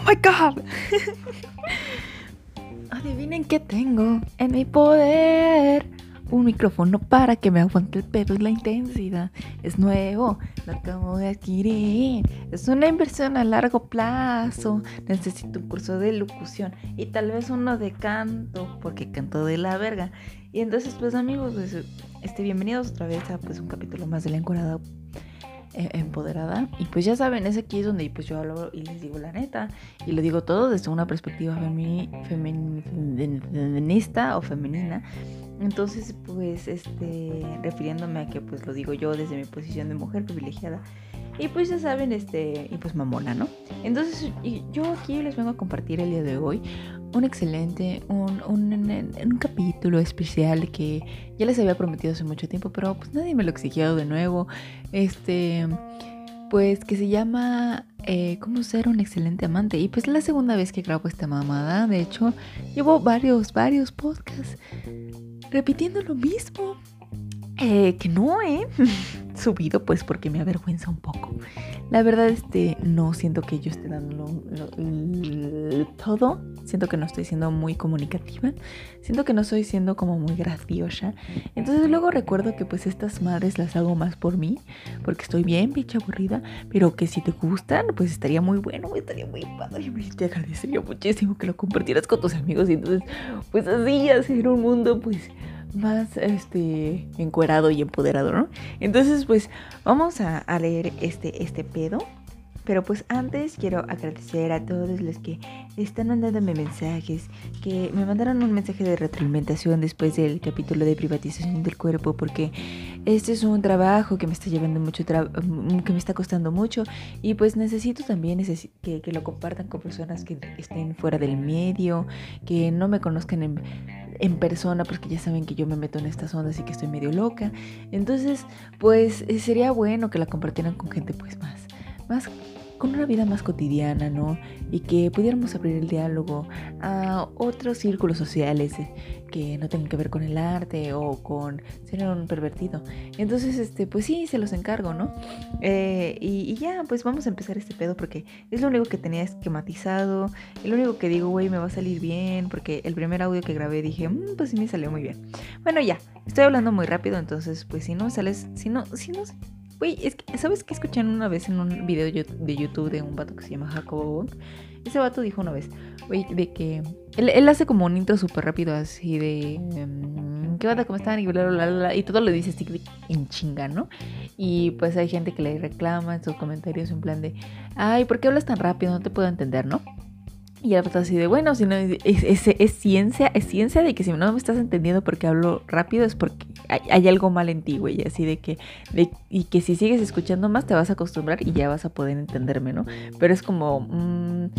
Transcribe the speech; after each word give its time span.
¡Oh 0.00 0.08
my 0.08 0.16
god! 0.16 0.62
Adivinen 2.90 3.44
qué 3.44 3.60
tengo 3.60 4.20
en 4.38 4.52
mi 4.52 4.64
poder. 4.64 5.84
Un 6.30 6.44
micrófono 6.44 6.98
para 6.98 7.36
que 7.36 7.50
me 7.50 7.60
aguante 7.60 7.98
el 7.98 8.04
pedo 8.04 8.34
y 8.34 8.38
la 8.38 8.50
intensidad. 8.50 9.30
Es 9.62 9.78
nuevo, 9.78 10.38
lo 10.64 10.72
acabo 10.72 11.18
de 11.18 11.28
adquirir. 11.28 12.24
Es 12.50 12.68
una 12.68 12.86
inversión 12.86 13.36
a 13.36 13.44
largo 13.44 13.88
plazo. 13.88 14.80
Necesito 15.06 15.58
un 15.58 15.68
curso 15.68 15.98
de 15.98 16.12
locución 16.12 16.72
y 16.96 17.06
tal 17.06 17.30
vez 17.32 17.50
uno 17.50 17.76
de 17.76 17.92
canto, 17.92 18.78
porque 18.80 19.10
canto 19.10 19.44
de 19.44 19.58
la 19.58 19.76
verga. 19.76 20.12
Y 20.52 20.60
entonces, 20.60 20.94
pues 20.98 21.14
amigos, 21.14 21.52
pues, 21.54 21.76
este, 22.22 22.42
bienvenidos 22.42 22.92
otra 22.92 23.06
vez 23.06 23.28
a 23.28 23.38
pues, 23.38 23.60
un 23.60 23.66
capítulo 23.66 24.06
más 24.06 24.24
de 24.24 24.30
la 24.30 24.38
encuadrada 24.38 24.78
eh, 24.78 24.99
empoderada. 25.74 26.68
Y 26.78 26.84
pues 26.86 27.04
ya 27.04 27.16
saben, 27.16 27.46
es 27.46 27.56
aquí 27.56 27.82
donde 27.82 28.10
pues 28.10 28.26
yo 28.26 28.38
hablo 28.38 28.70
y 28.72 28.82
les 28.82 29.00
digo 29.00 29.18
la 29.18 29.32
neta. 29.32 29.68
Y 30.06 30.12
lo 30.12 30.22
digo 30.22 30.42
todo 30.42 30.70
desde 30.70 30.90
una 30.90 31.06
perspectiva 31.06 31.56
feminista 32.28 32.76
o 34.36 34.42
femenina. 34.42 35.02
Entonces, 35.60 36.14
pues, 36.24 36.68
este, 36.68 37.44
refiriéndome 37.62 38.20
a 38.20 38.26
que 38.26 38.40
pues 38.40 38.66
lo 38.66 38.72
digo 38.72 38.94
yo 38.94 39.12
desde 39.12 39.36
mi 39.36 39.44
posición 39.44 39.88
de 39.88 39.94
mujer 39.94 40.24
privilegiada. 40.24 40.80
Y 41.40 41.48
pues 41.48 41.70
ya 41.70 41.78
saben, 41.78 42.12
este, 42.12 42.68
y 42.70 42.76
pues 42.76 42.94
mamona, 42.94 43.34
¿no? 43.34 43.48
Entonces, 43.82 44.30
yo 44.72 44.92
aquí 44.92 45.22
les 45.22 45.36
vengo 45.36 45.50
a 45.50 45.56
compartir 45.56 46.00
el 46.00 46.10
día 46.10 46.22
de 46.22 46.36
hoy 46.36 46.60
un 47.14 47.24
excelente, 47.24 48.02
un, 48.08 48.42
un, 48.46 49.38
capítulo 49.38 49.98
especial 49.98 50.70
que 50.70 51.02
ya 51.38 51.46
les 51.46 51.58
había 51.58 51.76
prometido 51.76 52.12
hace 52.12 52.24
mucho 52.24 52.48
tiempo, 52.48 52.70
pero 52.70 52.94
pues 52.94 53.12
nadie 53.14 53.34
me 53.34 53.42
lo 53.42 53.50
exigió 53.50 53.96
de 53.96 54.04
nuevo. 54.04 54.46
Este, 54.92 55.66
pues 56.50 56.84
que 56.84 56.96
se 56.96 57.08
llama 57.08 57.86
eh, 58.04 58.38
Cómo 58.40 58.62
ser 58.62 58.88
un 58.88 59.00
excelente 59.00 59.46
amante. 59.46 59.78
Y 59.78 59.88
pues 59.88 60.06
es 60.06 60.12
la 60.12 60.20
segunda 60.20 60.56
vez 60.56 60.72
que 60.72 60.82
grabo 60.82 61.08
esta 61.08 61.26
mamada. 61.26 61.86
De 61.86 62.00
hecho, 62.00 62.32
llevo 62.74 63.00
varios, 63.00 63.52
varios 63.52 63.92
podcasts 63.92 64.58
repitiendo 65.50 66.02
lo 66.02 66.14
mismo. 66.14 66.76
Eh, 67.62 67.96
que 67.96 68.08
no 68.08 68.40
he 68.40 68.66
subido 69.40 69.84
pues 69.84 70.04
porque 70.04 70.30
me 70.30 70.40
avergüenza 70.40 70.90
un 70.90 70.96
poco. 70.96 71.34
La 71.90 72.02
verdad 72.02 72.28
este 72.28 72.76
no 72.82 73.14
siento 73.14 73.42
que 73.42 73.58
yo 73.58 73.70
esté 73.70 73.88
dando 73.88 74.26
todo. 75.96 76.40
Siento 76.64 76.88
que 76.88 76.96
no 76.96 77.06
estoy 77.06 77.24
siendo 77.24 77.50
muy 77.50 77.74
comunicativa. 77.74 78.52
Siento 79.00 79.24
que 79.24 79.32
no 79.32 79.40
estoy 79.40 79.64
siendo 79.64 79.96
como 79.96 80.18
muy 80.18 80.36
graciosa. 80.36 81.14
Entonces 81.56 81.88
luego 81.90 82.10
recuerdo 82.10 82.54
que 82.54 82.64
pues 82.64 82.86
estas 82.86 83.22
madres 83.22 83.58
las 83.58 83.74
hago 83.74 83.94
más 83.94 84.16
por 84.16 84.36
mí. 84.36 84.58
Porque 85.04 85.22
estoy 85.22 85.42
bien, 85.42 85.72
bicha 85.72 85.98
aburrida. 85.98 86.42
Pero 86.70 86.94
que 86.94 87.06
si 87.06 87.20
te 87.20 87.32
gustan 87.32 87.86
pues 87.96 88.12
estaría 88.12 88.40
muy 88.40 88.58
bueno. 88.58 88.94
Estaría 88.94 89.26
muy 89.26 89.42
padre. 89.58 89.82
Y 89.82 90.10
te 90.10 90.26
agradecería 90.26 90.80
muchísimo 90.80 91.36
que 91.36 91.46
lo 91.46 91.56
compartieras 91.56 92.06
con 92.06 92.20
tus 92.20 92.34
amigos. 92.34 92.70
Y 92.70 92.74
entonces 92.74 93.02
pues 93.50 93.66
así 93.66 94.10
hacer 94.10 94.46
un 94.46 94.60
mundo 94.60 95.00
pues 95.00 95.30
más 95.74 96.16
este 96.16 97.08
encuerado 97.18 97.70
y 97.70 97.82
empoderado, 97.82 98.32
¿no? 98.32 98.48
Entonces, 98.80 99.24
pues 99.24 99.50
vamos 99.84 100.20
a, 100.20 100.44
leer 100.58 100.92
este, 101.00 101.42
este 101.42 101.64
pedo. 101.64 101.98
Pero 102.64 102.84
pues 102.84 103.04
antes 103.08 103.56
quiero 103.58 103.78
agradecer 103.78 104.52
a 104.52 104.64
todos 104.64 105.00
los 105.00 105.18
que 105.18 105.40
están 105.76 106.08
mandándome 106.08 106.54
mensajes, 106.54 107.28
que 107.64 107.90
me 107.94 108.04
mandaron 108.04 108.42
un 108.42 108.52
mensaje 108.52 108.84
de 108.84 108.96
retroalimentación 108.96 109.80
después 109.80 110.14
del 110.16 110.40
capítulo 110.40 110.84
de 110.84 110.94
privatización 110.94 111.62
del 111.62 111.76
cuerpo, 111.76 112.16
porque 112.16 112.52
este 113.06 113.32
es 113.32 113.44
un 113.44 113.62
trabajo 113.62 114.18
que 114.18 114.26
me 114.26 114.34
está 114.34 114.50
llevando 114.50 114.78
mucho, 114.78 115.04
que 115.04 115.92
me 115.92 115.98
está 115.98 116.12
costando 116.12 116.52
mucho 116.52 116.84
y 117.22 117.34
pues 117.34 117.56
necesito 117.56 118.04
también 118.04 118.38
que, 118.82 119.00
que 119.00 119.12
lo 119.12 119.24
compartan 119.24 119.66
con 119.66 119.80
personas 119.80 120.24
que 120.24 120.38
estén 120.58 120.94
fuera 120.94 121.18
del 121.18 121.38
medio, 121.38 122.06
que 122.44 122.70
no 122.70 122.88
me 122.88 123.00
conozcan 123.00 123.42
en 123.42 123.60
en 124.20 124.36
persona 124.38 124.84
porque 124.84 125.08
ya 125.08 125.18
saben 125.18 125.44
que 125.44 125.54
yo 125.54 125.66
me 125.66 125.76
meto 125.76 125.98
en 125.98 126.06
estas 126.06 126.34
ondas 126.34 126.58
y 126.58 126.62
que 126.62 126.72
estoy 126.72 126.88
medio 126.88 127.10
loca. 127.12 127.52
Entonces, 127.90 128.46
pues 128.78 129.24
eh, 129.28 129.38
sería 129.40 129.72
bueno 129.72 130.10
que 130.10 130.18
la 130.18 130.26
compartieran 130.26 130.74
con 130.74 130.90
gente 130.90 131.12
pues 131.14 131.38
más, 131.38 131.66
más 132.08 132.28
con 132.80 132.94
una 132.94 133.04
vida 133.04 133.26
más 133.26 133.42
cotidiana, 133.42 134.08
¿no? 134.08 134.38
Y 134.70 134.80
que 134.80 135.10
pudiéramos 135.10 135.54
abrir 135.54 135.76
el 135.76 135.86
diálogo 135.86 136.48
a 136.80 137.28
otros 137.36 137.76
círculos 137.76 138.16
sociales 138.16 138.72
eh, 138.78 139.22
que 139.30 139.58
no 139.58 139.68
tengan 139.68 139.86
que 139.86 139.98
ver 139.98 140.08
con 140.08 140.22
el 140.22 140.38
arte 140.38 140.94
o 140.94 141.22
con 141.22 141.60
ser 141.84 142.08
un 142.08 142.26
pervertido. 142.26 142.82
Entonces, 143.18 143.58
este, 143.58 143.86
pues 143.86 144.06
sí, 144.06 144.26
se 144.26 144.38
los 144.38 144.54
encargo, 144.54 144.94
¿no? 144.94 145.12
Eh, 145.60 146.16
y, 146.22 146.54
ya, 146.54 146.82
pues 146.88 147.04
vamos 147.04 147.26
a 147.26 147.28
empezar 147.28 147.58
este 147.58 147.74
pedo 147.74 147.94
porque 147.96 148.24
es 148.50 148.62
lo 148.62 148.68
único 148.68 148.86
que 148.86 148.96
tenía 148.96 149.22
esquematizado, 149.22 150.30
el 150.64 150.72
único 150.72 150.96
que 150.96 151.10
digo, 151.10 151.28
güey, 151.28 151.50
me 151.50 151.58
va 151.58 151.66
a 151.66 151.70
salir 151.70 152.00
bien, 152.00 152.48
porque 152.48 152.80
el 152.84 152.94
primer 152.94 153.22
audio 153.22 153.42
que 153.42 153.52
grabé 153.52 153.82
dije, 153.82 154.08
mm, 154.08 154.36
pues 154.38 154.50
sí 154.50 154.56
me 154.56 154.68
salió 154.68 154.90
muy 154.90 155.02
bien. 155.02 155.30
Bueno, 155.62 155.82
ya, 155.82 155.98
estoy 156.26 156.44
hablando 156.44 156.72
muy 156.72 156.86
rápido, 156.86 157.18
entonces, 157.18 157.66
pues 157.66 157.84
si 157.84 157.94
no 157.94 158.08
sales, 158.08 158.48
si 158.54 158.70
no, 158.70 158.86
si 158.96 159.12
no 159.12 159.20
Güey, 159.80 159.96
es 160.06 160.14
que, 160.14 160.36
¿sabes 160.36 160.62
qué 160.62 160.74
escuché 160.74 161.00
una 161.00 161.26
vez 161.26 161.48
en 161.48 161.58
un 161.58 161.86
video 161.86 162.04
de 162.04 162.54
YouTube 162.54 162.90
de 162.90 163.00
un 163.00 163.16
vato 163.16 163.34
que 163.34 163.42
se 163.42 163.48
llama 163.48 163.66
Jacobo? 163.66 164.26
Ese 164.84 164.98
vato 164.98 165.22
dijo 165.22 165.40
una 165.40 165.52
vez, 165.52 165.70
güey, 166.06 166.26
de 166.34 166.52
que 166.52 166.82
él, 167.16 167.48
hace 167.48 167.64
como 167.64 167.86
un 167.86 167.96
intro 167.96 168.18
súper 168.18 168.44
rápido 168.44 168.74
así 168.74 169.18
de... 169.18 169.54
Em, 169.54 170.58
¿Qué 170.58 170.68
onda? 170.68 170.84
¿Cómo 170.84 170.98
están? 170.98 171.18
Y, 171.18 171.22
y 171.22 172.02
todo 172.02 172.20
lo 172.20 172.30
dice 172.30 172.50
así 172.50 172.66
en 173.08 173.28
chinga, 173.28 173.68
¿no? 173.68 173.88
Y 174.36 174.72
pues 174.72 174.98
hay 174.98 175.08
gente 175.08 175.32
que 175.32 175.40
le 175.40 175.58
reclama 175.58 176.16
en 176.16 176.22
sus 176.22 176.34
comentarios 176.34 176.90
en 176.90 177.00
plan 177.00 177.22
de, 177.22 177.32
ay, 177.74 178.04
¿por 178.04 178.20
qué 178.20 178.28
hablas 178.28 178.44
tan 178.44 178.58
rápido? 178.58 178.92
No 178.92 179.00
te 179.00 179.08
puedo 179.08 179.26
entender, 179.28 179.64
¿no? 179.64 179.80
Y 180.62 180.74
el 180.74 180.84
así 180.94 181.16
de, 181.16 181.26
bueno, 181.26 181.54
si 181.54 181.64
no, 181.64 181.74
es, 181.74 182.72
ciencia, 182.72 183.28
es 183.28 183.46
ciencia 183.46 183.82
de 183.82 183.94
que 183.94 184.04
si 184.04 184.12
no 184.12 184.32
me 184.32 184.38
estás 184.38 184.58
entendiendo 184.58 185.02
porque 185.02 185.26
hablo 185.26 185.62
rápido 185.66 186.04
es 186.04 186.14
porque 186.14 186.46
hay, 186.68 187.08
algo 187.08 187.30
mal 187.30 187.48
en 187.48 187.62
ti, 187.62 187.78
güey. 187.78 188.02
Así 188.02 188.26
de 188.26 188.38
que, 188.38 188.58
y 189.30 189.44
que 189.44 189.62
si 189.62 189.74
sigues 189.74 190.02
escuchando 190.02 190.50
más 190.50 190.66
te 190.66 190.74
vas 190.74 190.90
a 190.90 190.92
acostumbrar 190.92 191.46
y 191.46 191.52
ya 191.52 191.68
vas 191.68 191.86
a 191.86 191.88
poder 191.88 192.18
entenderme, 192.18 192.74
¿no? 192.74 192.84
Pero 193.18 193.32
es 193.32 193.42
como, 193.42 193.80
mmm, 193.80 194.50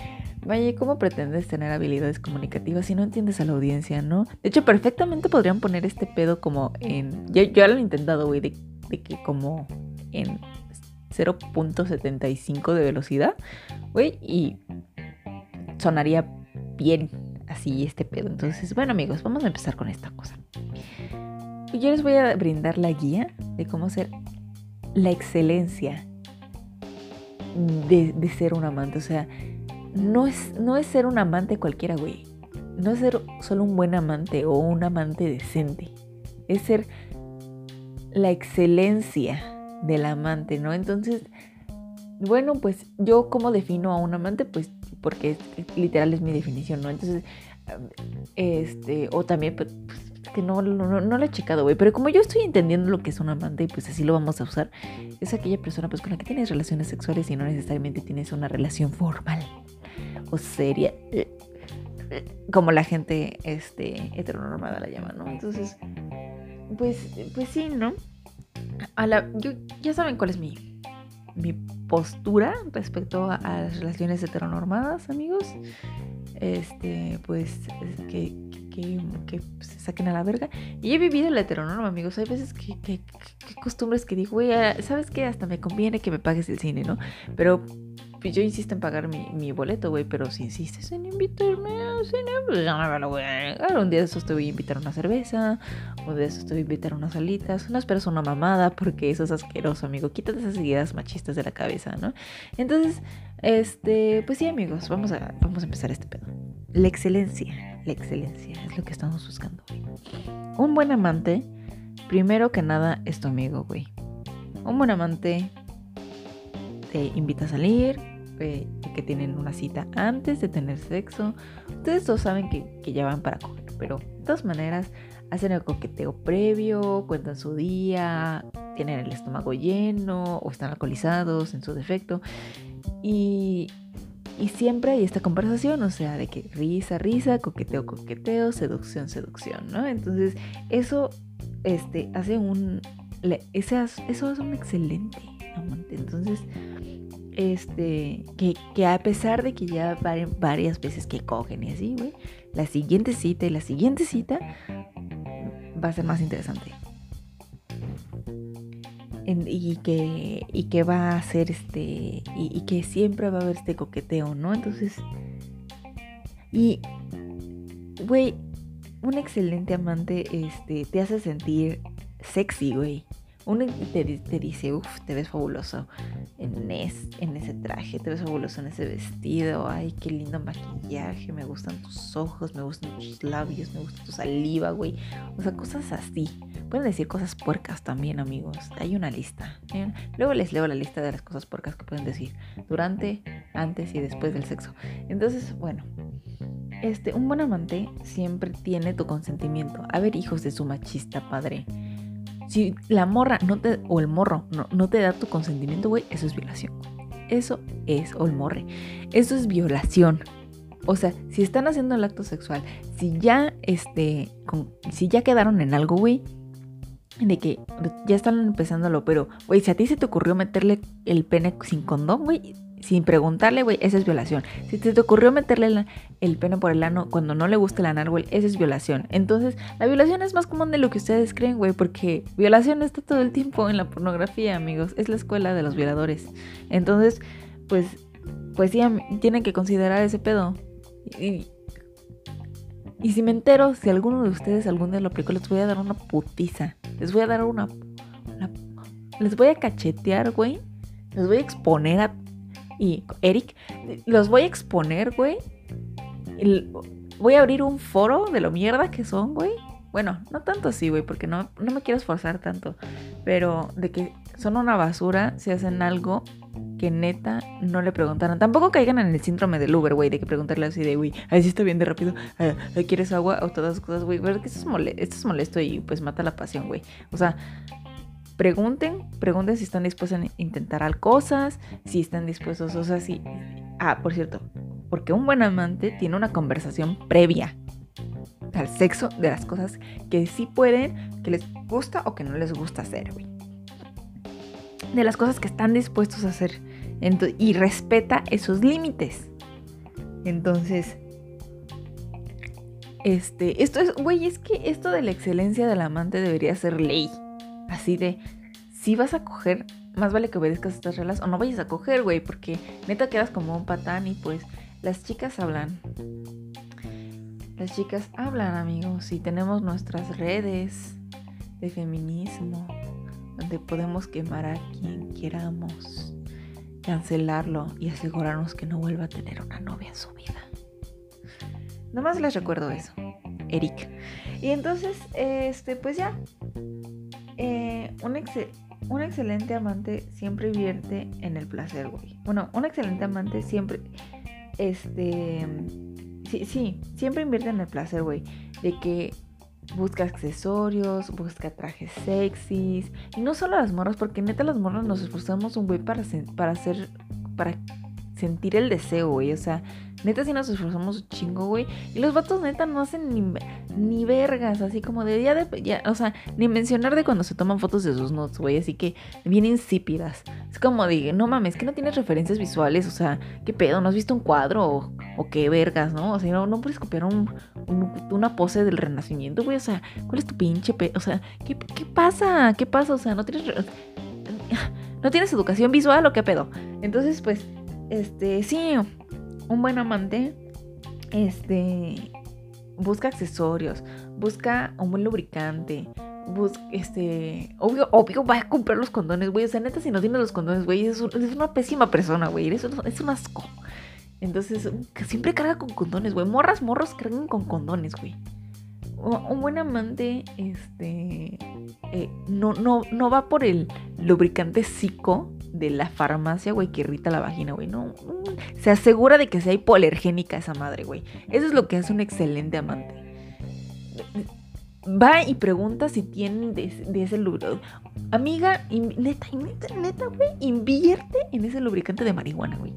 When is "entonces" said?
18.28-18.74, 40.74-41.24, 46.90-47.24, 65.28-65.76, 102.58-103.02, 139.86-140.36, 145.94-146.40, 164.54-164.96, 195.10-195.58, 229.10-229.58, 236.70-237.22, 300.26-300.98, 334.50-335.00, 386.84-387.22, 404.22-404.72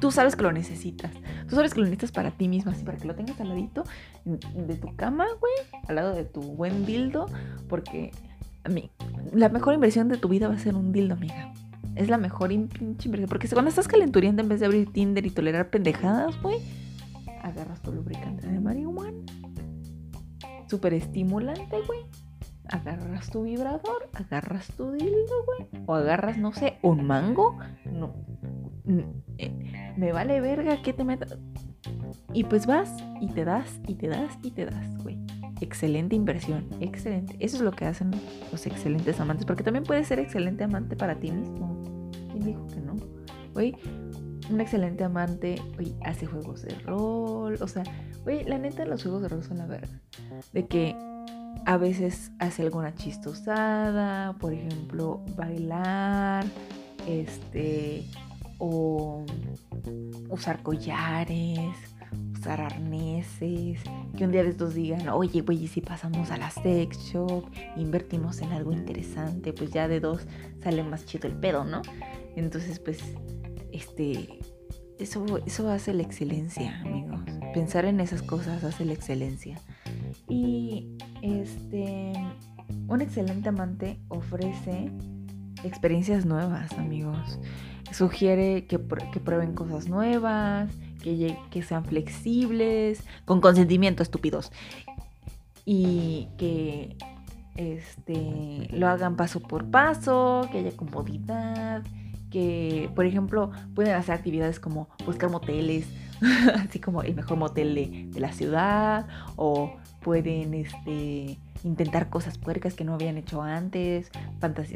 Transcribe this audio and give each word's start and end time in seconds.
Tú 0.00 0.10
sabes 0.10 0.34
que 0.34 0.42
lo 0.42 0.50
necesitas. 0.50 1.12
Tú 1.46 1.56
sabes 1.56 1.74
que 1.74 1.80
lo 1.80 1.84
necesitas 1.84 2.10
para 2.10 2.30
ti 2.30 2.48
misma, 2.48 2.72
así 2.72 2.84
para 2.84 2.96
que 2.96 3.06
lo 3.06 3.14
tengas 3.14 3.38
al 3.38 3.48
ladito 3.48 3.84
de 4.24 4.76
tu 4.76 4.96
cama, 4.96 5.26
güey, 5.40 5.82
al 5.86 5.96
lado 5.96 6.14
de 6.14 6.24
tu 6.24 6.40
buen 6.40 6.86
dildo, 6.86 7.26
porque 7.68 8.12
mí, 8.68 8.90
la 9.32 9.48
mejor 9.48 9.74
inversión 9.74 10.08
de 10.08 10.16
tu 10.16 10.28
vida 10.28 10.48
va 10.48 10.54
a 10.54 10.58
ser 10.58 10.74
un 10.74 10.92
dildo, 10.92 11.14
amiga. 11.14 11.52
Es 11.96 12.08
la 12.08 12.18
mejor 12.18 12.48
pinche 12.48 13.08
inversión. 13.08 13.28
Porque 13.28 13.48
cuando 13.48 13.68
estás 13.68 13.88
calenturiendo 13.88 14.42
en 14.42 14.48
vez 14.48 14.60
de 14.60 14.66
abrir 14.66 14.92
Tinder 14.92 15.26
y 15.26 15.30
tolerar 15.30 15.70
pendejadas, 15.70 16.40
güey, 16.42 16.58
agarras 17.42 17.80
tu 17.82 17.92
lubricante 17.92 18.46
de 18.46 18.60
marihuana. 18.60 19.18
Súper 20.68 20.94
estimulante, 20.94 21.76
güey. 21.86 22.00
Agarras 22.68 23.30
tu 23.30 23.42
vibrador, 23.42 24.08
agarras 24.12 24.68
tu 24.76 24.92
dildo, 24.92 25.44
güey. 25.46 25.84
O 25.86 25.94
agarras, 25.94 26.38
no 26.38 26.52
sé, 26.52 26.78
un 26.82 27.04
mango. 27.04 27.58
No, 27.84 28.14
eh, 29.38 29.94
me 29.96 30.12
vale 30.12 30.40
verga 30.40 30.80
que 30.82 30.92
te 30.92 31.02
metas. 31.02 31.36
Y 32.32 32.44
pues 32.44 32.66
vas 32.66 32.94
y 33.20 33.28
te 33.28 33.44
das 33.44 33.80
y 33.86 33.94
te 33.94 34.08
das 34.08 34.38
y 34.42 34.50
te 34.52 34.66
das, 34.66 34.96
güey. 35.02 35.18
Excelente 35.60 36.16
inversión, 36.16 36.66
excelente. 36.80 37.36
Eso 37.38 37.56
es 37.56 37.62
lo 37.62 37.72
que 37.72 37.84
hacen 37.84 38.10
los 38.50 38.66
excelentes 38.66 39.20
amantes, 39.20 39.44
porque 39.46 39.62
también 39.62 39.84
puedes 39.84 40.06
ser 40.06 40.18
excelente 40.18 40.64
amante 40.64 40.96
para 40.96 41.14
ti 41.16 41.30
mismo. 41.30 42.10
¿Quién 42.30 42.44
dijo 42.44 42.66
que 42.68 42.80
no? 42.80 42.96
Güey, 43.52 43.76
un 44.50 44.60
excelente 44.60 45.04
amante, 45.04 45.60
güey, 45.74 45.94
hace 46.04 46.26
juegos 46.26 46.62
de 46.62 46.74
rol, 46.80 47.58
o 47.60 47.68
sea, 47.68 47.82
güey, 48.24 48.44
la 48.44 48.58
neta 48.58 48.84
los 48.84 49.02
juegos 49.02 49.22
de 49.22 49.28
rol 49.28 49.44
son 49.44 49.58
la 49.58 49.66
verga. 49.66 50.00
De 50.52 50.66
que 50.66 50.96
a 51.66 51.76
veces 51.76 52.32
hace 52.38 52.62
alguna 52.62 52.94
chistosada, 52.94 54.36
por 54.38 54.52
ejemplo, 54.52 55.22
bailar, 55.36 56.44
este, 57.06 58.06
o 58.58 59.24
usar 60.28 60.62
collares, 60.62 61.76
usar 62.50 62.60
arneses, 62.62 63.80
que 64.16 64.24
un 64.24 64.32
día 64.32 64.42
de 64.42 64.50
estos 64.50 64.74
digan, 64.74 65.08
oye, 65.08 65.40
güey, 65.42 65.68
si 65.68 65.80
pasamos 65.80 66.30
a 66.32 66.36
la 66.36 66.50
sex 66.50 66.98
shop, 66.98 67.44
invertimos 67.76 68.40
en 68.40 68.50
algo 68.50 68.72
interesante, 68.72 69.52
pues 69.52 69.70
ya 69.70 69.86
de 69.86 70.00
dos 70.00 70.26
sale 70.62 70.82
más 70.82 71.06
chido 71.06 71.28
el 71.28 71.34
pedo, 71.34 71.64
¿no? 71.64 71.82
Entonces, 72.34 72.80
pues, 72.80 72.98
este, 73.72 74.40
eso, 74.98 75.38
eso 75.46 75.70
hace 75.70 75.94
la 75.94 76.02
excelencia, 76.02 76.80
amigos. 76.80 77.20
Pensar 77.54 77.84
en 77.84 78.00
esas 78.00 78.22
cosas 78.22 78.64
hace 78.64 78.84
la 78.84 78.94
excelencia. 78.94 79.60
Y, 80.28 80.98
este, 81.22 82.12
un 82.88 83.00
excelente 83.00 83.48
amante 83.48 84.00
ofrece 84.08 84.90
experiencias 85.62 86.26
nuevas, 86.26 86.72
amigos 86.72 87.38
sugiere 87.92 88.66
que, 88.66 88.78
prueben 88.78 89.54
cosas 89.54 89.88
nuevas, 89.88 90.70
que, 91.02 91.62
sean 91.62 91.84
flexibles, 91.84 93.02
con 93.24 93.40
consentimiento, 93.40 94.02
estúpidos. 94.02 94.52
Y 95.64 96.28
que 96.38 96.96
este, 97.56 98.68
lo 98.72 98.88
hagan 98.88 99.16
paso 99.16 99.40
por 99.40 99.70
paso, 99.70 100.48
que 100.50 100.58
haya 100.58 100.76
comodidad, 100.76 101.82
que, 102.30 102.90
por 102.94 103.06
ejemplo, 103.06 103.50
pueden 103.74 103.94
hacer 103.94 104.14
actividades 104.14 104.60
como 104.60 104.88
buscar 105.04 105.30
moteles, 105.30 105.86
así 106.68 106.78
como 106.78 107.02
el 107.02 107.14
mejor 107.14 107.38
motel 107.38 107.74
de, 107.74 108.20
la 108.20 108.32
ciudad, 108.32 109.06
o 109.36 109.76
pueden, 110.00 110.54
este, 110.54 111.38
intentar 111.64 112.08
cosas 112.08 112.38
puercas 112.38 112.74
que 112.74 112.84
no 112.84 112.94
habían 112.94 113.16
hecho 113.16 113.42
antes, 113.42 114.10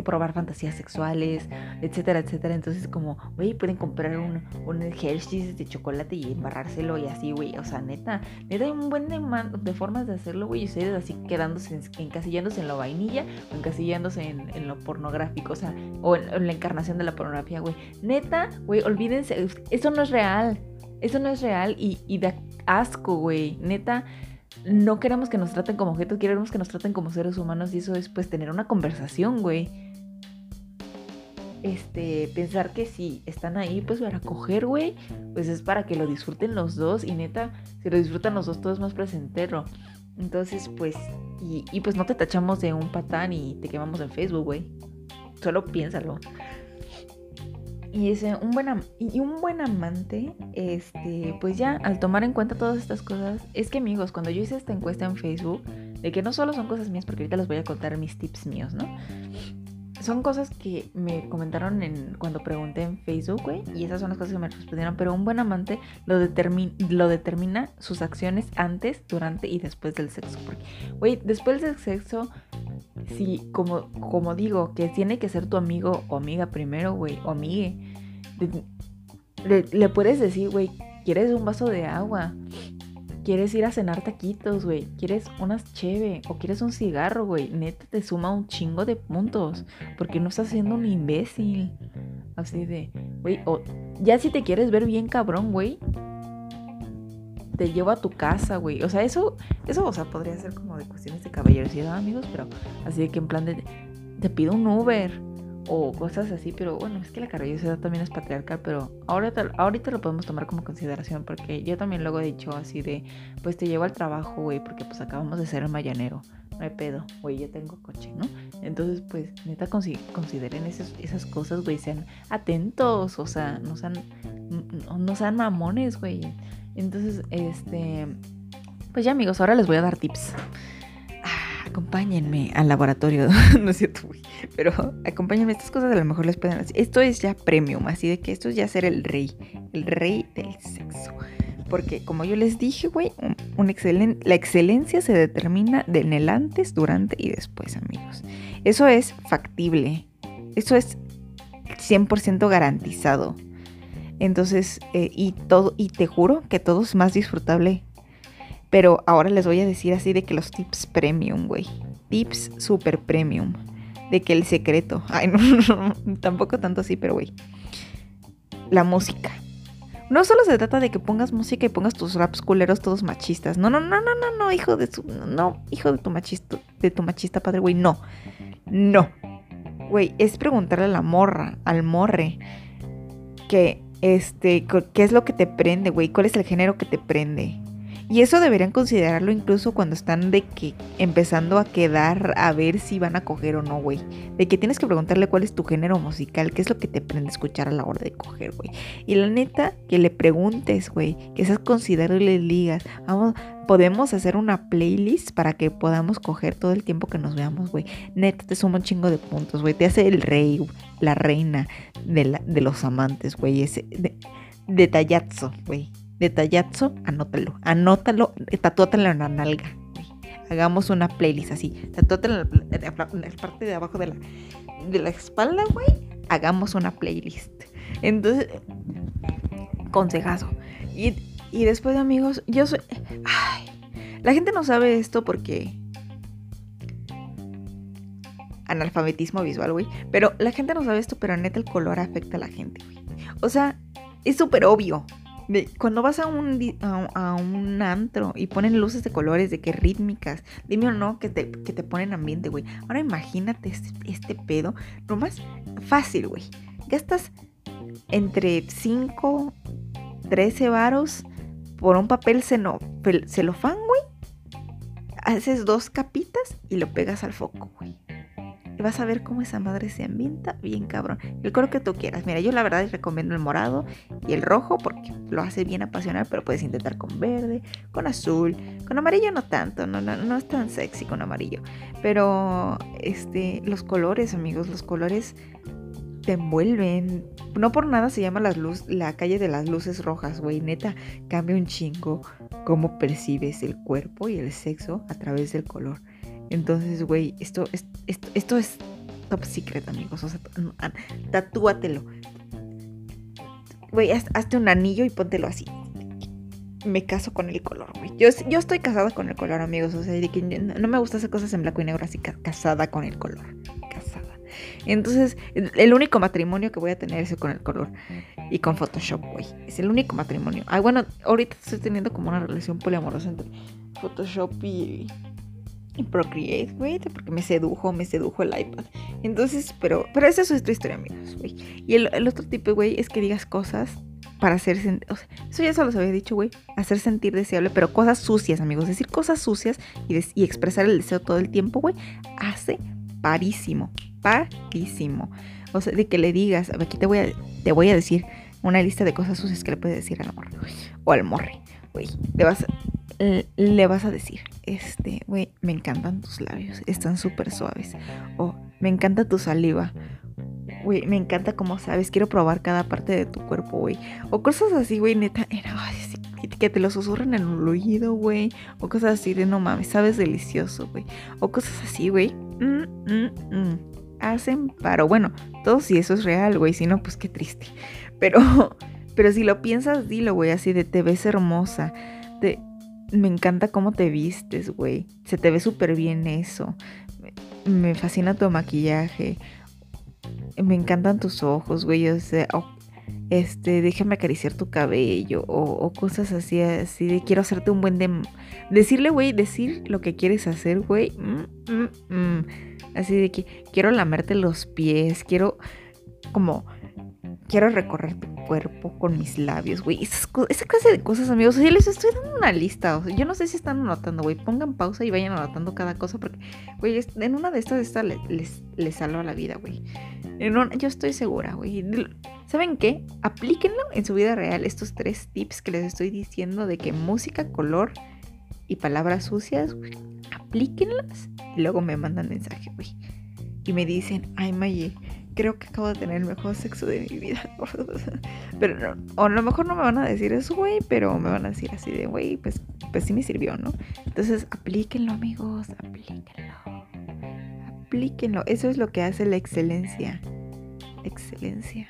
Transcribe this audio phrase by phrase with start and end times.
[0.04, 1.48] probar fantasías sexuales,
[1.80, 2.54] etcétera, etcétera.
[2.54, 7.56] Entonces, como, güey, pueden comprar un, un Hershey's de chocolate y embarrárselo y así, güey.
[7.58, 9.20] O sea, neta, neta hay un buen de,
[9.60, 10.62] de formas de hacerlo, güey.
[10.62, 15.74] Y ustedes así quedándose, encasillándose en la vainilla o encasillándose en, lo pornográfico, o sea,
[16.02, 17.74] o en, la encarnación de la pornografía, güey.
[18.02, 20.58] Neta, güey, olvídense, eso no es real.
[21.04, 22.34] Eso no es real y, y da
[22.64, 23.58] asco, güey.
[23.60, 24.06] Neta,
[24.64, 27.78] no queremos que nos traten como objetos, queremos que nos traten como seres humanos y
[27.78, 29.68] eso es pues tener una conversación, güey.
[31.62, 34.96] Este, pensar que si están ahí pues para coger, güey,
[35.34, 38.62] pues es para que lo disfruten los dos y neta, si lo disfrutan los dos
[38.62, 39.66] todo es más presentero.
[40.16, 40.96] Entonces, pues,
[41.42, 44.66] y, y pues no te tachamos de un patán y te quemamos en Facebook, güey.
[45.42, 46.18] Solo piénsalo.
[47.94, 48.66] Y ese, un buen,
[48.98, 53.70] y un buen amante, este, pues ya al tomar en cuenta todas estas cosas, es
[53.70, 56.90] que amigos, cuando yo hice esta encuesta en Facebook, de que no solo son cosas
[56.90, 58.84] mías, porque ahorita les voy a contar mis tips míos, ¿no?
[60.04, 64.18] Son cosas que me comentaron en, cuando pregunté en Facebook, güey, y esas son las
[64.18, 69.48] cosas que me respondieron, pero un buen amante lo, lo determina sus acciones antes, durante
[69.48, 70.38] y después del sexo.
[70.44, 70.62] Porque,
[70.98, 72.30] güey, después del sexo
[73.16, 77.30] si, como, como digo, que tiene que ser tu amigo o amiga primero, güey, o
[77.30, 77.76] amigue,
[79.44, 80.70] le, puedes decir, güey,
[81.04, 82.34] ¿quieres un vaso de agua?
[83.24, 84.84] ¿Quieres ir a cenar taquitos, güey?
[84.98, 86.20] ¿Quieres unas cheve?
[86.28, 87.48] ¿O quieres un cigarro, güey?
[87.48, 89.64] Neta te suma un chingo de puntos.
[89.96, 91.72] Porque no estás siendo un imbécil.
[92.36, 92.90] Así de,
[93.22, 93.60] güey, o
[94.00, 95.78] ya si te quieres ver bien cabrón, güey,
[97.56, 98.82] te llevo a tu casa, güey.
[98.82, 102.48] O sea, eso, eso, o sea, podría ser como de cuestiones de caballerosidad, amigos, pero
[102.84, 103.64] así de que en plan de,
[104.20, 105.12] te pido un Uber
[105.68, 109.90] o cosas así, pero bueno, es que la caballerosidad también es patriarcal, pero ahorita, ahorita
[109.90, 113.04] lo podemos tomar como consideración, porque yo también luego he dicho así de,
[113.42, 116.22] pues te llevo al trabajo, güey, porque pues acabamos de ser el mayanero.
[116.50, 118.28] No hay pedo, güey, yo tengo coche, ¿no?
[118.62, 123.94] Entonces, pues, neta, consideren esas, esas cosas, güey, sean atentos, o sea, no sean,
[124.96, 126.20] no sean mamones, güey.
[126.76, 128.06] Entonces, este,
[128.92, 130.32] pues ya amigos, ahora les voy a dar tips.
[131.74, 133.28] Acompáñenme al laboratorio.
[133.60, 134.02] no es cierto.
[134.54, 136.78] Pero acompáñenme, estas cosas a lo mejor les pueden hacer.
[136.78, 139.32] Esto es ya premium, así de que esto es ya ser el rey.
[139.72, 141.12] El rey del sexo.
[141.68, 143.10] Porque como yo les dije, güey,
[143.56, 148.22] la excelencia se determina en el antes, durante y después, amigos.
[148.62, 150.06] Eso es factible.
[150.54, 150.96] Eso es
[151.64, 153.34] 100% garantizado.
[154.20, 157.82] Entonces, eh, y todo, y te juro que todo es más disfrutable.
[158.74, 161.64] Pero ahora les voy a decir así de que los tips premium, güey.
[162.08, 163.52] Tips super premium.
[164.10, 165.04] De que el secreto.
[165.10, 167.32] Ay, no, no, tampoco tanto así, pero güey.
[168.72, 169.30] La música.
[170.10, 173.58] No solo se trata de que pongas música y pongas tus raps culeros todos machistas.
[173.58, 175.04] No, no, no, no, no, no, hijo de su.
[175.04, 177.74] No, hijo de tu machista, de tu machista padre, güey.
[177.74, 178.00] No.
[178.66, 179.08] No.
[179.88, 182.40] Güey, es preguntarle a la morra, al morre,
[183.48, 186.08] que, este, qué es lo que te prende, güey.
[186.08, 187.60] ¿Cuál es el género que te prende?
[188.14, 193.00] Y eso deberían considerarlo incluso cuando están de que empezando a quedar a ver si
[193.00, 193.98] van a coger o no, güey.
[194.38, 197.00] De que tienes que preguntarle cuál es tu género musical, qué es lo que te
[197.00, 198.70] prende escuchar a la hora de coger, güey.
[199.04, 203.34] Y la neta, que le preguntes, güey, que seas considerado y le digas, vamos,
[203.66, 207.84] podemos hacer una playlist para que podamos coger todo el tiempo que nos veamos, güey.
[208.14, 209.74] Neta, te suma un chingo de puntos, güey.
[209.74, 210.64] Te hace el rey,
[211.00, 211.66] la reina
[212.04, 213.64] de, de los amantes, güey.
[213.64, 214.16] Ese de,
[214.68, 215.90] detallazo, güey
[216.28, 219.76] detallazo, anótalo, anótalo, tatúatelo en la nalga.
[220.50, 224.16] Hagamos una playlist así, tatúatelo en la, parte de abajo de la,
[224.90, 225.86] de la espalda, güey.
[226.28, 227.52] Hagamos una playlist.
[228.02, 228.48] Entonces,
[229.90, 230.50] consejazo.
[230.94, 231.14] Y,
[231.50, 232.80] y después, amigos, yo soy...
[233.24, 233.66] Ay,
[234.22, 235.78] la gente no sabe esto porque
[238.66, 239.86] analfabetismo visual, güey.
[240.10, 242.98] Pero la gente no sabe esto, pero neta el color afecta a la gente, güey.
[243.40, 243.78] O sea,
[244.24, 245.04] es súper obvio
[245.78, 250.42] cuando vas a un, a, un antro y ponen luces de colores, de qué rítmicas,
[250.68, 252.64] dime o no que te, que te ponen ambiente, güey.
[252.82, 254.74] Ahora imagínate este, este pedo,
[255.18, 255.40] más
[255.86, 256.42] fácil, güey.
[256.88, 257.30] Gastas
[258.10, 259.52] entre 5,
[260.28, 261.24] 13 varos
[261.76, 264.00] por un papel celofán, güey.
[265.22, 268.03] Haces dos capitas y lo pegas al foco, güey
[268.84, 271.18] vas a ver cómo esa madre se ambienta bien cabrón.
[271.42, 272.26] El color que tú quieras.
[272.26, 273.86] Mira, yo la verdad recomiendo el morado
[274.28, 278.56] y el rojo porque lo hace bien apasional, pero puedes intentar con verde, con azul,
[278.86, 281.62] con amarillo no tanto, no, no, no es tan sexy con amarillo.
[282.02, 285.34] Pero este, los colores, amigos, los colores
[286.24, 287.24] te envuelven.
[287.58, 290.60] No por nada se llama las luz, la calle de las luces rojas, güey.
[290.60, 290.94] Neta,
[291.28, 292.20] cambia un chingo
[292.66, 296.02] cómo percibes el cuerpo y el sexo a través del color.
[296.50, 298.78] Entonces, güey, esto, esto, esto es
[299.28, 300.22] top secret, amigos.
[300.24, 300.40] O sea,
[301.30, 302.04] tatúatelo.
[303.90, 305.64] Güey, hazte un anillo y póntelo así.
[306.84, 308.10] Me caso con el color, güey.
[308.18, 309.94] Yo, yo estoy casada con el color, amigos.
[309.94, 310.20] O sea,
[310.78, 313.56] no me gusta hacer cosas en blanco y negro, así casada con el color.
[313.90, 314.38] Casada.
[314.84, 317.88] Entonces, el único matrimonio que voy a tener es con el color.
[318.50, 319.46] Y con Photoshop, güey.
[319.66, 320.64] Es el único matrimonio.
[320.66, 323.48] Ay, bueno, ahorita estoy teniendo como una relación poliamorosa entre
[324.00, 325.06] Photoshop y
[326.02, 328.84] Procreate, güey, porque me sedujo, me sedujo el iPad.
[329.22, 331.54] Entonces, pero, pero esa es otra historia, amigos, güey.
[331.86, 333.90] Y el, otro tipo, güey, es que digas cosas
[334.40, 335.08] para hacer sentir,
[335.48, 339.06] eso ya se los había dicho, güey, hacer sentir deseable, pero cosas sucias, amigos, decir
[339.06, 339.78] cosas sucias
[340.08, 341.94] y, expresar el deseo todo el tiempo, güey,
[342.38, 342.78] hace
[343.20, 345.30] parísimo, parísimo.
[345.72, 348.24] O sea, de que le digas, aquí te voy a, te voy a decir
[348.62, 350.50] una lista de cosas sucias que le puedes decir al morre,
[351.04, 351.60] o al morre,
[351.92, 352.08] güey.
[352.36, 352.66] Le vas,
[353.56, 357.96] le vas a decir, este, güey, me encantan tus labios, están súper suaves.
[358.36, 359.92] O me encanta tu saliva.
[360.84, 363.98] Güey, me encanta cómo sabes, quiero probar cada parte de tu cuerpo, güey.
[364.30, 365.74] O cosas así, güey, neta, era,
[366.48, 368.50] que te lo susurran en el oído, güey.
[368.80, 371.04] O cosas así de, no mames, sabes delicioso, güey.
[371.40, 372.34] O cosas así, güey.
[372.60, 373.78] Mm, mm, mm.
[374.20, 375.08] Hacen paro.
[375.08, 375.32] Bueno,
[375.64, 376.72] todo si eso es real, güey.
[376.72, 377.66] Si no, pues qué triste.
[378.18, 378.76] Pero,
[379.14, 381.92] pero si lo piensas, dilo, güey, así de te ves hermosa.
[382.40, 382.58] Te,
[383.14, 385.06] me encanta cómo te vistes, güey.
[385.24, 386.74] Se te ve súper bien eso.
[387.64, 389.38] Me fascina tu maquillaje.
[390.62, 392.08] Me encantan tus ojos, güey.
[392.08, 392.48] O sea,
[393.30, 395.44] este, déjame acariciar tu cabello.
[395.46, 398.10] O, cosas así, así de quiero hacerte un buen de.
[398.70, 401.10] Decirle, güey, decir lo que quieres hacer, güey.
[401.12, 402.46] Mm, mm, mm.
[402.94, 405.24] Así de que quiero lamerte los pies.
[405.24, 405.58] Quiero
[406.32, 406.66] como
[407.48, 410.02] quiero recorrer tu cuerpo con mis labios, güey.
[410.02, 411.56] Esa clase de cosas, amigos.
[411.56, 412.98] O sea, les estoy dando una lista.
[412.98, 414.36] O sea, yo no sé si están anotando, güey.
[414.36, 416.38] Pongan pausa y vayan anotando cada cosa porque,
[416.78, 418.18] güey, en una de estas, esta les,
[418.76, 419.82] les, salva la vida, güey.
[420.78, 421.84] yo estoy segura, güey.
[422.46, 423.04] ¿Saben qué?
[423.22, 424.64] Aplíquenlo en su vida real.
[424.64, 427.92] Estos tres tips que les estoy diciendo de que música, color
[428.66, 429.92] y palabras sucias, güey
[430.54, 432.94] aplíquenlas y luego me mandan mensaje, güey.
[433.64, 434.94] Y me dicen, ay, Maye,
[435.34, 437.42] creo que acabo de tener el mejor sexo de mi vida.
[438.60, 441.30] pero no, o a lo mejor no me van a decir eso, güey, pero me
[441.30, 442.60] van a decir así de, güey, pues,
[442.92, 443.72] pues sí me sirvió, ¿no?
[444.06, 446.24] Entonces, aplíquenlo, amigos, aplíquenlo.
[447.84, 448.42] Aplíquenlo.
[448.46, 450.20] Eso es lo que hace la excelencia.
[451.04, 451.88] Excelencia.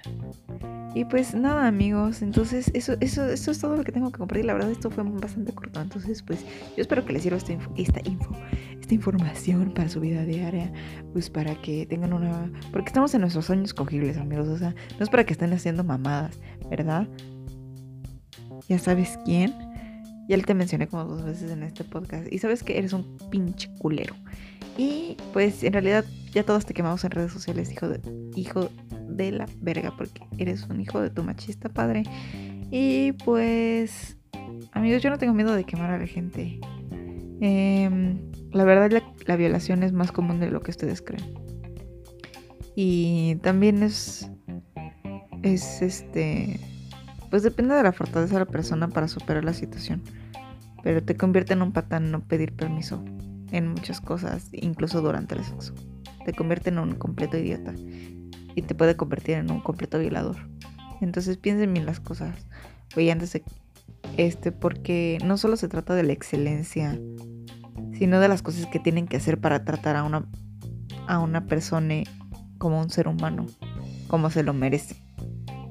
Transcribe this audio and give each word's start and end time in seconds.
Y 0.94 1.04
pues 1.04 1.34
nada, 1.34 1.66
amigos. 1.66 2.22
Entonces, 2.22 2.70
eso, 2.72 2.94
eso, 3.00 3.26
eso 3.26 3.50
es 3.50 3.58
todo 3.58 3.76
lo 3.76 3.82
que 3.82 3.90
tengo 3.90 4.12
que 4.12 4.18
compartir. 4.18 4.44
La 4.44 4.54
verdad, 4.54 4.70
esto 4.70 4.90
fue 4.90 5.02
bastante 5.02 5.52
corto. 5.52 5.80
Entonces, 5.80 6.22
pues, 6.22 6.44
yo 6.76 6.82
espero 6.82 7.04
que 7.04 7.12
les 7.12 7.22
sirva 7.22 7.36
esta 7.36 7.52
esta 7.76 8.00
info 8.08 8.34
esta 8.80 8.94
información 8.94 9.72
para 9.72 9.88
su 9.88 10.00
vida 10.00 10.24
diaria, 10.24 10.70
pues 11.14 11.30
para 11.30 11.54
que 11.62 11.86
tengan 11.86 12.12
una... 12.12 12.52
Porque 12.70 12.88
estamos 12.88 13.14
en 13.14 13.22
nuestros 13.22 13.48
años 13.48 13.72
cogibles, 13.72 14.18
amigos, 14.18 14.46
o 14.48 14.58
sea, 14.58 14.74
no 14.98 15.04
es 15.04 15.08
para 15.08 15.24
que 15.24 15.32
estén 15.32 15.52
haciendo 15.54 15.84
mamadas, 15.84 16.38
¿verdad? 16.70 17.08
Ya 18.68 18.78
sabes 18.78 19.18
quién. 19.24 19.54
Ya 20.28 20.38
te 20.38 20.54
mencioné 20.54 20.86
como 20.86 21.04
dos 21.04 21.24
veces 21.24 21.50
en 21.50 21.62
este 21.62 21.82
podcast. 21.82 22.30
Y 22.30 22.38
sabes 22.38 22.62
que 22.62 22.78
eres 22.78 22.92
un 22.92 23.16
pinche 23.30 23.70
culero. 23.78 24.14
Y 24.76 25.16
pues 25.32 25.62
en 25.62 25.72
realidad 25.72 26.04
ya 26.32 26.42
todos 26.42 26.66
te 26.66 26.74
quemamos 26.74 27.04
en 27.04 27.12
redes 27.12 27.32
sociales, 27.32 27.70
hijo 27.70 27.88
de, 27.88 28.00
hijo 28.34 28.70
de 29.08 29.30
la 29.30 29.46
verga, 29.60 29.94
porque 29.96 30.22
eres 30.38 30.64
un 30.64 30.80
hijo 30.80 31.00
de 31.00 31.10
tu 31.10 31.22
machista 31.22 31.68
padre. 31.68 32.02
Y 32.70 33.12
pues, 33.24 34.16
amigos, 34.72 35.02
yo 35.02 35.10
no 35.10 35.18
tengo 35.18 35.32
miedo 35.32 35.54
de 35.54 35.64
quemar 35.64 35.90
a 35.90 35.98
la 35.98 36.06
gente. 36.06 36.58
Eh, 37.40 38.18
la 38.52 38.64
verdad 38.64 39.02
la, 39.26 39.36
violación 39.36 39.82
es 39.82 39.92
más 39.92 40.10
común 40.10 40.40
de 40.40 40.50
lo 40.50 40.60
que 40.60 40.72
ustedes 40.72 41.02
creen. 41.02 41.34
Y 42.74 43.36
también 43.36 43.84
es, 43.84 44.28
es 45.42 45.82
este, 45.82 46.58
pues 47.30 47.44
depende 47.44 47.74
de 47.76 47.82
la 47.84 47.92
fortaleza 47.92 48.34
de 48.34 48.40
la 48.40 48.50
persona 48.50 48.88
para 48.88 49.06
superar 49.06 49.44
la 49.44 49.54
situación. 49.54 50.02
Pero 50.82 51.02
te 51.02 51.16
convierte 51.16 51.52
en 51.52 51.62
un 51.62 51.72
patán 51.72 52.10
no 52.10 52.20
pedir 52.20 52.52
permiso 52.52 53.04
en 53.56 53.68
muchas 53.68 54.00
cosas, 54.00 54.48
incluso 54.52 55.00
durante 55.00 55.34
el 55.34 55.44
sexo. 55.44 55.74
Te 56.24 56.32
convierte 56.32 56.70
en 56.70 56.78
un 56.78 56.94
completo 56.94 57.36
idiota 57.38 57.74
y 58.54 58.62
te 58.62 58.74
puede 58.74 58.96
convertir 58.96 59.36
en 59.36 59.50
un 59.50 59.60
completo 59.60 59.98
violador. 59.98 60.36
Entonces 61.00 61.36
piensen 61.36 61.72
bien 61.72 61.86
las 61.86 62.00
cosas. 62.00 62.46
Oye, 62.96 63.10
antes 63.12 63.32
de 63.32 63.44
este, 64.16 64.52
porque 64.52 65.18
no 65.24 65.36
solo 65.36 65.56
se 65.56 65.68
trata 65.68 65.94
de 65.94 66.02
la 66.02 66.12
excelencia 66.12 66.98
sino 67.98 68.20
de 68.20 68.28
las 68.28 68.42
cosas 68.42 68.66
que 68.66 68.78
tienen 68.78 69.06
que 69.06 69.16
hacer 69.16 69.38
para 69.38 69.64
tratar 69.64 69.96
a 69.96 70.02
una, 70.02 70.26
a 71.06 71.18
una 71.18 71.46
persona 71.46 72.02
como 72.58 72.80
un 72.80 72.90
ser 72.90 73.08
humano, 73.08 73.46
como 74.08 74.30
se 74.30 74.42
lo 74.42 74.52
merece. 74.52 74.96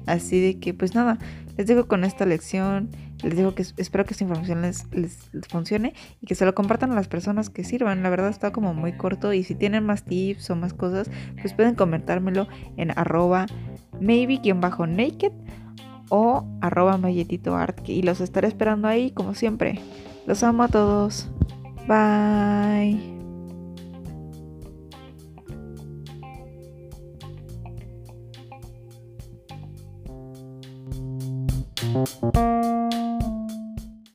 Así 0.06 0.40
de 0.40 0.58
que, 0.58 0.74
pues 0.74 0.94
nada, 0.94 1.18
les 1.56 1.66
digo 1.66 1.86
con 1.86 2.04
esta 2.04 2.26
lección, 2.26 2.90
les 3.22 3.36
digo 3.36 3.54
que 3.54 3.62
espero 3.62 4.04
que 4.04 4.12
esta 4.12 4.24
información 4.24 4.62
les, 4.62 4.86
funcione 5.48 5.94
y 6.20 6.26
que 6.26 6.34
se 6.34 6.44
lo 6.44 6.54
compartan 6.54 6.92
a 6.92 6.94
las 6.94 7.08
personas 7.08 7.50
que 7.50 7.64
sirvan. 7.64 8.02
La 8.02 8.10
verdad 8.10 8.28
está 8.28 8.52
como 8.52 8.74
muy 8.74 8.92
corto 8.92 9.32
y 9.32 9.44
si 9.44 9.54
tienen 9.54 9.84
más 9.84 10.04
tips 10.04 10.50
o 10.50 10.56
más 10.56 10.74
cosas, 10.74 11.10
pues 11.40 11.54
pueden 11.54 11.74
comentármelo 11.74 12.48
en 12.76 12.90
arroba 12.98 13.46
maybe-naked 14.00 15.32
o 16.10 16.46
arroba 16.60 16.98
mayetitoart 16.98 17.88
y 17.88 18.02
los 18.02 18.20
estaré 18.20 18.48
esperando 18.48 18.88
ahí 18.88 19.10
como 19.10 19.34
siempre. 19.34 19.80
Los 20.26 20.42
amo 20.42 20.64
a 20.64 20.68
todos. 20.68 21.28
Bye. 21.86 23.14